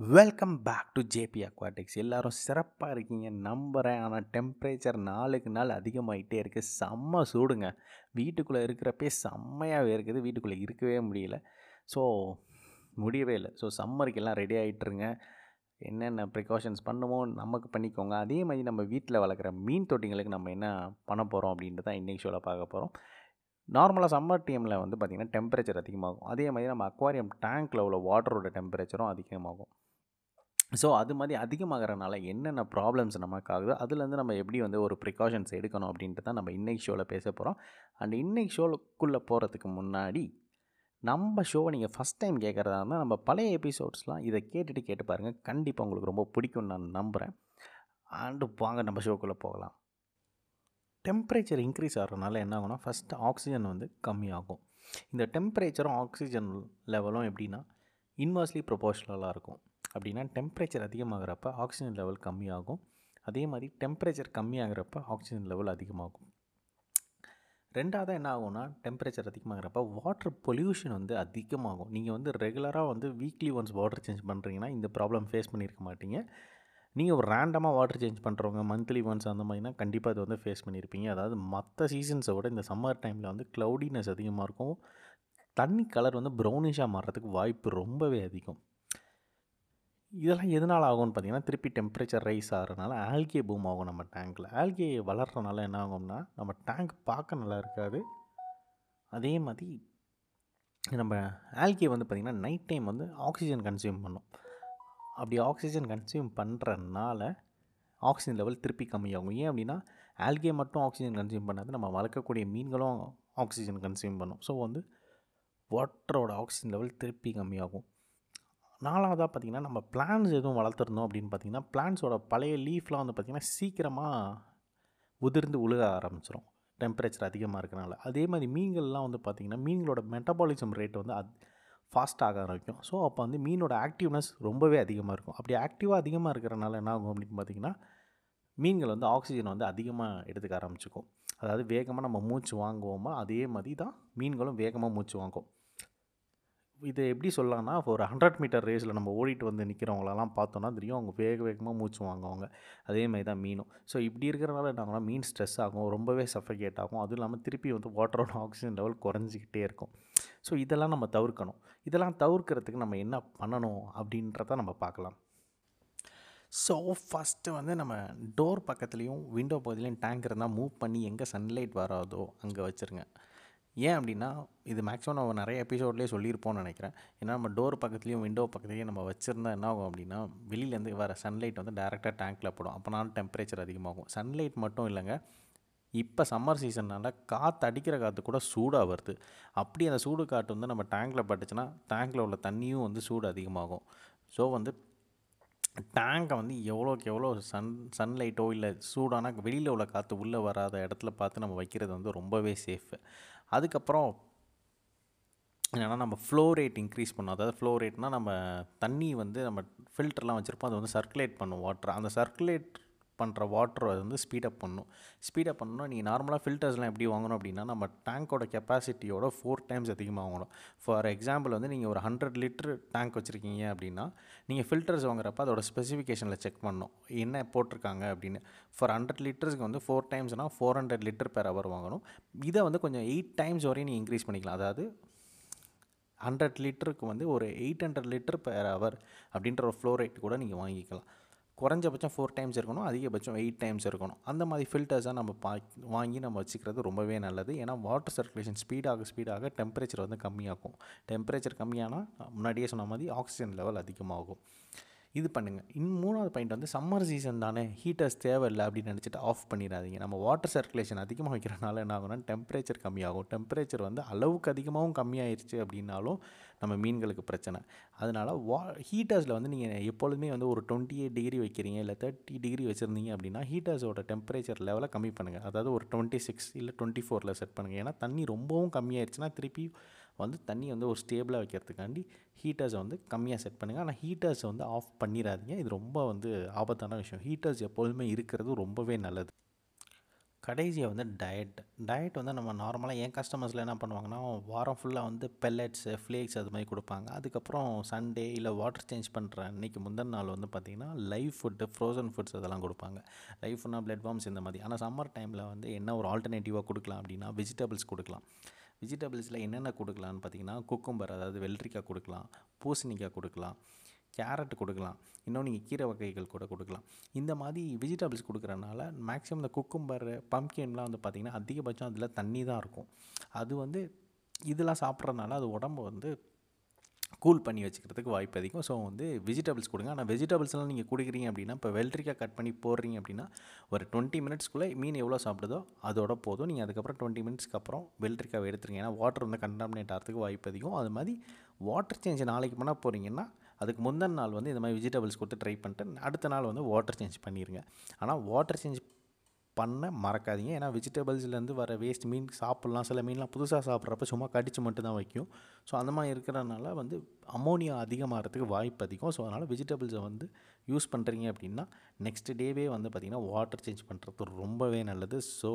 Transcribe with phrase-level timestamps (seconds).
[0.00, 3.26] Welcome back to JB Aquatics எல்லோரும் சிறப்பாக இருக்கீங்க.
[3.46, 7.68] நம்புகிறேன் ஆனால் டெம்ப்ரேச்சர் நாளுக்கு நாள் அதிகமாகிட்டே இருக்குது செம்ம சூடுங்க.
[8.18, 10.22] வீட்டுக்குள்ளே இருக்கிறப்பே செம்மையாகவே இருக்குது.
[10.24, 11.38] வீட்டுக்குள்ளே இருக்கவே முடியல.
[11.94, 12.02] ஸோ
[13.04, 13.52] முடியவே இல்லை.
[13.60, 15.06] ஸோ சம்மருக்கு எல்லாம் ரெடி ஆகிட்டுருங்க
[15.80, 18.16] என்னென்ன ப்ரிகாஷன்ஸ் பண்ணுமோ நமக்கு பண்ணிக்கோங்க.
[18.24, 20.68] அதே மாதிரி நம்ம வீட்டில் வளர்க்குற மீன் தொட்டிங்களுக்கு நம்ம என்ன
[21.10, 22.92] பண்ண போகிறோம் அப்படின்ட்டு தான் இன்றைக்கி ஷோவில் பார்க்க போகிறோம்
[23.68, 26.26] நார்மலாக சம்மர் டைமில் வந்து பார்த்திங்கன்னா டெம்பரேச்சர் அதிகமாகும்.
[26.32, 29.70] அதே மாதிரி நம்ம அக்வாரியம் டேங்க்கில் உள்ள வாட்டரோட டெம்பரேச்சரும் அதிகமாகும்.
[30.80, 33.72] ஸோ அது மாதிரி அதிகமாகிறனால என்னென்ன ப்ராப்ளம்ஸ் நமக்கு ஆகுது?
[33.82, 37.58] அதுலேருந்து நம்ம எப்படி வந்து ஒரு ப்ரிகாஷன்ஸ் எடுக்கணும் அப்படின்ட்டு தான் நம்ம இன்றைக்கி ஷோவில் பேச போகிறோம்
[37.98, 40.24] அண்ட் இன்றைக்கி ஷோக்குள்ளே போகிறதுக்கு முன்னாடி
[41.02, 45.86] நம்ம ஷோவை நீங்கள் ஃபஸ்ட் டைம் கேட்குறதா இருந்தால் நம்ம பழைய எபிசோட்ஸ்லாம் இதை கேட்டுட்டு கேட்டு பாருங்கள் கண்டிப்பாக
[45.86, 47.34] உங்களுக்கு ரொம்ப பிடிக்கும்னு நான் நம்புகிறேன்
[48.22, 49.74] அண்டு வாங்க நம்ம ஷோக்குள்ளே போகலாம்.
[51.08, 54.60] டெம்பரேச்சர் இன்க்ரீஸ் ஆகிறதுனால என்ன ஆகும்னா ஃபஸ்ட்டு ஆக்சிஜன் வந்து கம்மியாகும்
[55.10, 56.50] இந்த டெம்பரேச்சரும் ஆக்சிஜன்
[56.86, 57.60] லெவலும் எப்படின்னா
[58.18, 59.60] இன்வர்ஸ்லி ப்ரொபோஷனலாக இருக்கும்.
[59.94, 62.80] அப்படின்னா டெம்பரேச்சர் அதிகமாகிறப்ப ஆக்சிஜன் லெவல் கம்மியாகும்.
[63.22, 66.26] அதே மாதிரி டெம்பரேச்சர் கம்மியாகிறப்ப ஆக்சிஜன் லெவல் அதிகமாகும்.
[67.74, 71.90] ரெண்டாவது என்ன ஆகும்னா டெம்பரேச்சர் அதிகமாகிறப்ப வாட்டர் பொல்யூஷன் வந்து அதிகமாகும்.
[71.96, 76.18] நீங்கள் வந்து ரெகுலராக வந்து வீக்லி ஒன்ஸ் வாட்டர் சேஞ்ச் பண்ணுறீங்கன்னா இந்த ப்ராப்ளம் ஃபேஸ் பண்ணியிருக்க மாட்டீங்க.
[76.98, 81.06] நீங்கள் ஒரு ரேண்டமாக வாட்டர் சேஞ்ச் பண்ணுறவங்க மந்த்லி ஒன்ஸ் அந்த மாதிரினா கண்டிப்பாக இது வந்து ஃபேஸ் பண்ணியிருப்பீங்க
[81.14, 84.76] அதாவது மற்ற சீசன்ஸை விட இந்த சம்மர் டைமில் வந்து க்ளவுடினஸ் அதிகமாக இருக்கும்.
[85.60, 88.60] தண்ணி கலர் வந்து ப்ரௌனிஷாக மாறுறதுக்கு வாய்ப்பு ரொம்பவே அதிகம்.
[90.12, 95.64] இதெல்லாம் எதனால் ஆகும்னு பார்த்தீங்கன்னா திருப்பி டெம்பரேச்சர் ரைஸ் ஆகிறனால ஆல்கே பூம் ஆகும் நம்ம டேங்க்கில் ஆல்கே வளர்கிறனால
[95.68, 98.00] என்ன ஆகும்னா நம்ம டேங்க் பார்க்க நல்லா இருக்காது.
[99.12, 99.68] அதே மாதிரி
[101.00, 101.14] நம்ம
[101.64, 104.26] ஆல்கே வந்து பார்த்திங்கன்னா நைட் டைம் வந்து ஆக்சிஜன் கன்சியூம் பண்ணும்.
[105.16, 107.20] அப்படி ஆக்சிஜன் கன்சியூம் பண்ணுறனால
[108.02, 109.36] ஆக்சிஜன் லெவல் திருப்பி கம்மியாகும்.
[109.42, 109.76] ஏன் அப்படின்னா
[110.18, 113.00] ஆல்கே மட்டும் ஆக்சிஜன் கன்சியூம் பண்ணாது நம்ம வளர்க்கக்கூடிய மீன்களும்
[113.44, 114.40] ஆக்சிஜன் கன்சியூம் பண்ணும்.
[114.46, 114.80] ஸோ வந்து
[115.70, 117.86] வாட்டரோட ஆக்சிஜன் லெவல் திருப்பி கம்மியாகும்.
[118.82, 124.34] நாலாவதாக பார்த்திங்கன்னா நம்ம பிளான்ஸ் எதுவும் வளர்த்துருந்தோம் அப்படின்னு பார்த்திங்கன்னா பிளான்ஸோட பழைய லீஃப்லாம் வந்து பார்த்திங்கன்னா சீக்கிரமாக
[125.22, 126.46] உதிர்ந்து உழுக ஆரம்பிச்சிடும்
[126.80, 127.92] டெம்பரேச்சர் அதிகமாக இருக்கனால.
[128.08, 131.30] அதே மாதிரி மீன்கள்லாம் வந்து பார்த்திங்கன்னா மீன்களோட மெட்டபாலிசம் ரேட் வந்து அது
[131.92, 132.80] ஃபாஸ்ட்டாக ஆரம்பிக்கும்.
[132.88, 135.36] ஸோ அப்போ வந்து மீனோட ஆக்டிவ்னஸ் ரொம்பவே அதிகமாக இருக்கும்.
[135.38, 137.74] அப்படி ஆக்டிவாக அதிகமாக இருக்கிறனால என்ன ஆகும் அப்படின்னு பார்த்திங்கன்னா
[138.58, 141.06] மீன்கள் வந்து ஆக்சிஜன் வந்து அதிகமாக எடுத்துக்க ஆரம்பிச்சிக்கும்.
[141.42, 145.46] அதாவது வேகமாக நம்ம மூச்சு வாங்குவோமோ அதே மாதிரி தான் மீன்களும் வேகமாக மூச்சு வாங்கும்.
[146.80, 151.38] இது எப்படி சொல்லலாம்னா ஒரு ஹண்ட்ரட் மீட்டர் ரேஸில் நம்ம ஓடிட்டு வந்து நிற்கிறவங்களெல்லாம் பார்த்தோன்னா தெரியும் அவங்க வேக
[151.48, 152.46] வேகமாக மூச்சு வாங்குவாங்க.
[152.90, 153.70] அதே மாதிரி தான் மீனும்.
[153.90, 157.00] ஸோ இப்படி இருக்கிறனால என்ன ஆகும்னா மீன் ஸ்ட்ரெஸ் ஆகும் ரொம்பவே சஃபகேட் ஆகும்.
[157.02, 159.92] அதுவும் இல்லாமல் திருப்பி வந்து வாட்டரோட ஆக்சிஜன் லெவல் குறைஞ்சிக்கிட்டே இருக்கும்.
[160.46, 161.58] ஸோ இதெல்லாம் நம்ம தவிர்க்கணும்.
[161.88, 165.16] இதெல்லாம் தவிர்க்கிறதுக்கு நம்ம என்ன பண்ணணும் அப்படின்றத நம்ம பார்க்கலாம்.
[166.64, 166.74] ஸோ
[167.06, 167.94] ஃபஸ்ட்டு வந்து நம்ம
[168.38, 173.04] டோர் பக்கத்துலேயும் விண்டோ பகுதியிலையும் டேங்க் இருந்தால் மூவ் பண்ணி எங்கே சன்லைட் வராதோ அங்கே வச்சுருங்க.
[173.86, 174.28] ஏன் அப்படின்னா
[174.72, 176.94] இது மேக்ஸிமம் நம்ம நிறைய எபிசோட்லேயே சொல்லியிருப்போம்னு நினைக்கிறேன்.
[177.20, 180.18] ஏன்னா நம்ம டோர் பக்கத்துலேயும் விண்டோ பக்கத்துலேயும் நம்ம வச்சுருந்தா என்ன ஆகும் அப்படின்னா
[180.52, 182.76] வெளியிலேருந்து வர சன்லைட் வந்து டேரெக்டாக டேங்க்கில் போடும்.
[182.76, 184.08] அப்போனாலும் டெம்பரேச்சர் அதிகமாகும்.
[184.16, 185.16] சன்லைட் மட்டும் இல்லைங்க.
[186.02, 189.14] இப்போ சம்மர் சீசன்னால் காற்று அடிக்கிற காற்று கூட சூடாக வருது.
[189.62, 193.84] அப்படி அந்த சூடு காற்று வந்து நம்ம டேங்கில் பட்டுச்சுன்னா டேங்கில் உள்ள தண்ணியும் வந்து சூடு அதிகமாகும்.
[194.36, 194.72] ஸோ வந்து
[195.98, 201.42] டேங்கை வந்து எவ்வளோக்கு எவ்வளோ சன் சன்லைட்டோ இல்லை சூடான வெளியில் உள்ள காற்று உள்ளே வராத இடத்துல பார்த்து
[201.44, 202.96] நம்ம வைக்கிறது வந்து ரொம்பவே சேஃபு
[203.56, 204.10] அதுக்கப்புறம்
[205.74, 207.36] என்னென்னா நம்ம ஃப்ளோ ரேட் இன்க்ரீஸ் பண்ணோம்.
[207.36, 208.30] அதாவது ஃப்ளோ ரேட்னால் நம்ம
[208.84, 209.60] தண்ணி வந்து நம்ம
[209.94, 210.70] ஃபில்டர்லாம் வச்சுருப்போம்.
[210.70, 212.70] அது வந்து சர்க்குலேட் பண்ணும் வாட்டர் அந்த சர்க்குலேட்
[213.20, 214.88] பண்ணுற வாட்டர் அது வந்து ஸ்பீடப் பண்ணணும்
[215.28, 220.50] ஸ்பீடப் பண்ணணும் நீங்கள் நார்மலாக ஃபில்டர்ஸ்லாம் எப்படி வாங்கணும் அப்படின்னா நம்ம டேங்க்கோட கெப்பாசிட்டியோட ஃபோர் டைம்ஸ் அதிகமாக வாங்கணும்.
[220.84, 224.06] ஃபார் எக்ஸாம்பிள் வந்து நீங்கள் ஒரு ஹண்ட்ரட் லிட்டர் டேங்க் வச்சுருக்கீங்க அப்படின்னா
[224.50, 226.92] நீங்கள் ஃபில்டர்ஸ் வாங்குறப்ப அதோட ஸ்பெசிஃபிகேஷனில் செக் பண்ணணும்.
[227.24, 228.42] என்ன போட்டிருக்காங்க அப்படின்னு.
[228.76, 232.04] ஃபார் ஹண்ட்ரட் லிட்டர்ஸ்க்கு வந்து four டைம்ஸ்னால் four hundred litre per hour வாங்கணும்.
[232.50, 234.60] இதை வந்து கொஞ்சம் எயிட் டைம்ஸ் வரையும் நீங்கள் இன்க்ரீஸ் பண்ணிக்கலாம்.
[234.60, 234.84] அதாவது
[236.20, 238.96] ஹண்ட்ரட் லிட்டருக்கு வந்து ஒரு eight hundred litre per hour
[239.34, 241.08] அப்படின்ற ஒரு ஃப்ளோ ரேட் கூட நீங்கள் வாங்கிக்கலாம்.
[241.60, 244.18] குறைஞ்சபட்சம் ஃபோர் டைம்ஸ் இருக்கணும் அதிகபட்சம் எயிட் டைம்ஸ் இருக்கணும்.
[244.30, 245.52] அந்த மாதிரி ஃபில்டர்ஸாக நம்ம பா
[245.96, 247.52] வாங்கி நம்ம வச்சுக்கிறது ரொம்பவே நல்லது.
[247.64, 250.76] ஏன்னா வாட்டர் சர்க்குலேஷன் ஸ்பீடாக ஸ்பீடாக டெம்பரேச்சர் வந்து கம்மியாகும்
[251.12, 252.06] டெம்பரேச்சர் கம்மியானால்
[252.36, 254.40] முன்னாடியே சொன்ன மாதிரி ஆக்சிஜன் லெவல் அதிகமாகும்.
[255.18, 259.98] இது பண்ணுங்கள் இன் மூணாவது பாயிண்ட் வந்து சம்மர் சீசன் தானே ஹீட்டர்ஸ் தேவையில்லை அப்படின்னு நினச்சிட்டு ஆஃப் பண்ணிடாதீங்க.
[260.04, 263.26] நம்ம வாட்டர் சர்க்குலேஷன் அதிகமாக வைக்கிறனால என்ன ஆகும்னா டெம்பரேச்சர் கம்மியாகும்.
[263.34, 266.18] டெம்பரேச்சர் வந்து அளவுக்கு அதிகமாகவும் கம்மியாயிருச்சு அப்படின்னாலும்
[266.62, 267.58] நம்ம மீன்களுக்கு பிரச்சனை.
[268.02, 272.64] அதனால் வா ஹீட்டர்ஸில் வந்து நீங்கள் எப்பொழுதுமே வந்து ஒரு டுவெண்ட்டி எயிட் டிகிரி வைக்கிறீங்க இல்லை தேர்ட்டி டிகிரி
[272.70, 277.56] வச்சுருந்தீங்க அப்படின்னா ஹீட்டர்ஸோட டெம்பரேச்சர் லெவலை கம்மி பண்ணுங்கள் அதாவது ஒரு டுவெண்ட்டி சிக்ஸ் இல்லை டுவெண்ட்டி ஃபோரில் செட்
[277.58, 279.66] பண்ணுங்கள் ஏன்னா தண்ணி ரொம்பவும் கம்மியாயிருச்சுன்னா திருப்பி
[280.22, 282.02] வந்து தண்ணி வந்து ஒரு ஸ்டேபிளாக வைக்கிறதுக்காண்டி
[282.42, 287.22] ஹீட்டர்ஸை வந்து கம்மியாக செட் பண்ணுங்கள் ஆனால் ஹீட்டர்ஸை வந்து ஆஃப் பண்ணிடாதீங்க இது ரொம்ப வந்து ஆபத்தான விஷயம்.
[287.28, 289.30] ஹீட்டர்ஸ் எப்பொழுதுமே இருக்கிறது ரொம்பவே நல்லது.
[290.46, 294.18] கடைசியாக வந்து டயட் டயட் வந்து நம்ம நார்மலாக என் கஸ்டமர்ஸில் என்ன பண்ணுவாங்கன்னா
[294.50, 297.06] வாரம் ஃபுல்லாக வந்து பெல்லட்ஸு ஃப்ளேக்ஸ் அது மாதிரி கொடுப்பாங்க.
[297.18, 302.36] அதுக்கப்புறம் சண்டே இல்லை வாட்டர் சேஞ்ச் பண்ணுற அன்றைக்கி முந்தின நாள் வந்து பார்த்திங்கன்னா லைவ் ஃபுட்டு ஃப்ரோசன் ஃபுட்ஸ்
[302.40, 303.00] அதெல்லாம் கொடுப்பாங்க.
[303.44, 304.62] லைஃப்னா ஃபுட்னா பிளட் பாம்ஸ் இந்த மாதிரி.
[304.66, 308.26] ஆனால் சம்மர் டைமில் வந்து என்ன ஒரு ஆல்டர்னேட்டிவாக கொடுக்கலாம் அப்படின்னா வெஜிடபிள்ஸ் கொடுக்கலாம்.
[308.82, 312.26] வெஜிடபிள்ஸில் என்னென்ன கொடுக்கலான்னு பார்த்தீங்கன்னா குக்கும்பர் அதாவது வெள்ளரிக்காய் கொடுக்கலாம்
[312.62, 313.56] பூசணிக்காய் கொடுக்கலாம்
[314.18, 316.84] கேரட் கொடுக்கலாம் இன்னும் நீங்கள் கீரை வகைகள் கூட கொடுக்கலாம்.
[317.20, 320.04] இந்த மாதிரி வெஜிடபிள்ஸ் கொடுக்குறனால மேக்ஸிமம் இந்த குக்கும்பர்
[320.34, 322.88] பம்கின்லாம் வந்து பார்த்திங்கன்னா அதிகபட்சம் அதில் தண்ணி தான் இருக்கும்.
[323.40, 323.80] அது வந்து
[324.52, 326.10] இதெல்லாம் சாப்பிட்றதுனால அது உடம்பு வந்து
[327.24, 328.64] கூல் பண்ணி வச்சுக்கிறதுக்கு வாய்ப்பு அதிகம்.
[328.68, 329.90] ஸோ வந்து வெஜிடபிள்ஸ் கொடுங்க.
[329.94, 333.26] ஆனால் வெஜிடபிள்ஸ்லாம் நீங்கள் கொடுக்குறீங்க அப்படின்னா இப்போ வெள்ளரிக்காய் கட் பண்ணி போடுறீங்க அப்படின்னா
[333.74, 335.58] ஒரு டுவெண்ட்டி மினிட்ஸ்க்குள்ளே மீன் எவ்வளோ சாப்பிடுதோ
[335.90, 336.48] அதோட போதும்.
[336.50, 338.82] நீங்கள் அதுக்கப்புறம் டுவெண்ட்டி மினிட்ஸ்க்கு அப்புறம் வெள்ளரிக்காவை எடுத்துருங்க.
[338.82, 340.76] ஏன்னா வாட்டர் வந்து கண்டாமினேட் ஆகிறதுக்கு வாய்ப்பு அதிகம்.
[340.82, 341.14] அது மாதிரி
[341.68, 343.26] வாட்டர் சேஞ்ச் நாளைக்கு பண்ண போகிறீங்கன்னா
[343.62, 347.18] அதுக்கு முந்தின நாள் வந்து இந்த மாதிரி வெஜிடபிள்ஸ் கொடுத்து ட்ரை பண்ணிட்டு அடுத்த நாள் வந்து வாட்டர் சேஞ்ச்
[347.26, 347.60] பண்ணிடுங்க
[348.02, 348.80] ஆனால் வாட்டர் சேஞ்ச்
[349.58, 350.52] பண்ண மறக்காதீங்க.
[350.58, 352.86] ஏன்னா வெஜிடபிள்ஸ்லேருந்து வர வேஸ்ட் மீன் சாப்பிட்லாம்.
[352.88, 355.28] சில மீன்லாம் புதுசாக சாப்பிட்றப்ப சும்மா கடிச்சு மட்டும்தான் வைக்கும்.
[355.68, 356.98] ஸோ அந்த மாதிரி இருக்கிறனால வந்து
[357.38, 359.12] அமோனியா அதிகமாகிறதுக்கு வாய்ப்பு அதிகம்.
[359.16, 360.28] ஸோ அதனால் வெஜிடபிள்ஸை வந்து
[360.72, 361.64] யூஸ் பண்ணுறீங்க அப்படின்னா
[362.06, 365.18] நெக்ஸ்ட் டேவே வந்து பார்த்திங்கன்னா வாட்டர் சேஞ்ச் பண்ணுறது ரொம்பவே நல்லது.
[365.40, 365.50] ஸோ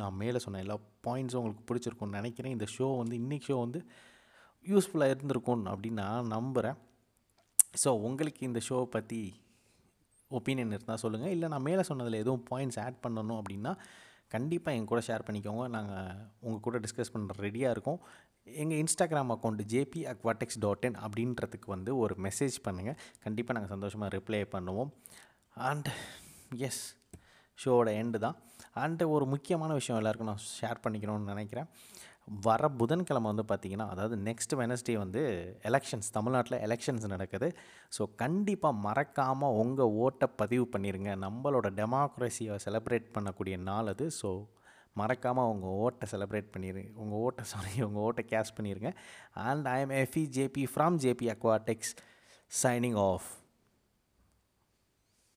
[0.00, 0.76] நான் மேலே சொன்ன எல்லா
[1.06, 2.54] பாயிண்ட்ஸும் உங்களுக்கு பிடிச்சிருக்கும்னு நினைக்கிறேன்.
[2.56, 3.80] இந்த ஷோ வந்து இன்றைக்கி ஷோ வந்து
[4.64, 6.78] யூஸ்ஃபுல்லாக இருந்திருக்கும் அப்படின்னு நான் நம்புகிறேன்
[7.82, 9.20] ஸோ உங்களுக்கு இந்த ஷோவை பற்றி
[10.36, 13.72] ஒப்பீனியன் இருந்தால் சொல்லுங்கள் இல்லை நான் மேலே சொன்னதில் எதுவும் பாயிண்ட்ஸ் ஆட் பண்ணணும் அப்படின்னா
[14.34, 15.64] கண்டிப்பாக என் கூட ஷேர் பண்ணிக்கோங்க.
[15.74, 16.16] நாங்கள்
[16.46, 18.00] உங்கள் கூட டிஸ்கஸ் பண்ணுற ரெடியாக இருக்கோம்.
[18.62, 24.10] எங்கள் Instagram account JB Aquatics dot in அப்படின்றதுக்கு வந்து ஒரு மெசேஜ் பண்ணுங்கள் கண்டிப்பாக நாங்கள் சந்தோஷமாக
[24.16, 24.90] ரிப்ளை பண்ணுவோம்.
[25.70, 25.88] அண்ட்
[26.68, 26.82] எஸ்
[27.58, 28.36] ஷோவோட எண்டு தான்.
[28.82, 31.68] அண்டு ஒரு முக்கியமான விஷயம் எல்லாருக்கும் நான் ஷேர் பண்ணிக்கணும்னு நினைக்கிறேன்.
[32.46, 35.22] வர புதன்கிழமை வந்து பார்த்திங்கன்னா அதாவது நெக்ஸ்ட் வெனஸ்டே வந்து
[35.68, 37.48] எலெக்ஷன்ஸ் தமிழ்நாட்டில் எலெக்ஷன்ஸ் நடக்குது.
[37.96, 44.06] ஸோ கண்டிப்பாக மறக்காமல் உங்கள் ஓட்டை பதிவு பண்ணிடுங்க நம்மளோட டெமோக்ரஸியை செலிப்ரேட் பண்ணக்கூடிய நாள் அது.
[44.20, 44.30] ஸோ
[45.00, 48.90] மறக்காமல் உங்கள் ஓட்டை செலிப்ரேட் பண்ணிடுங்க உங்கள் ஓட்டை சாரி உங்கள் ஓட்டை கேஷ் பண்ணிடுங்க
[49.48, 51.92] and I am FE JB from JB Aquatics
[52.52, 53.28] signing off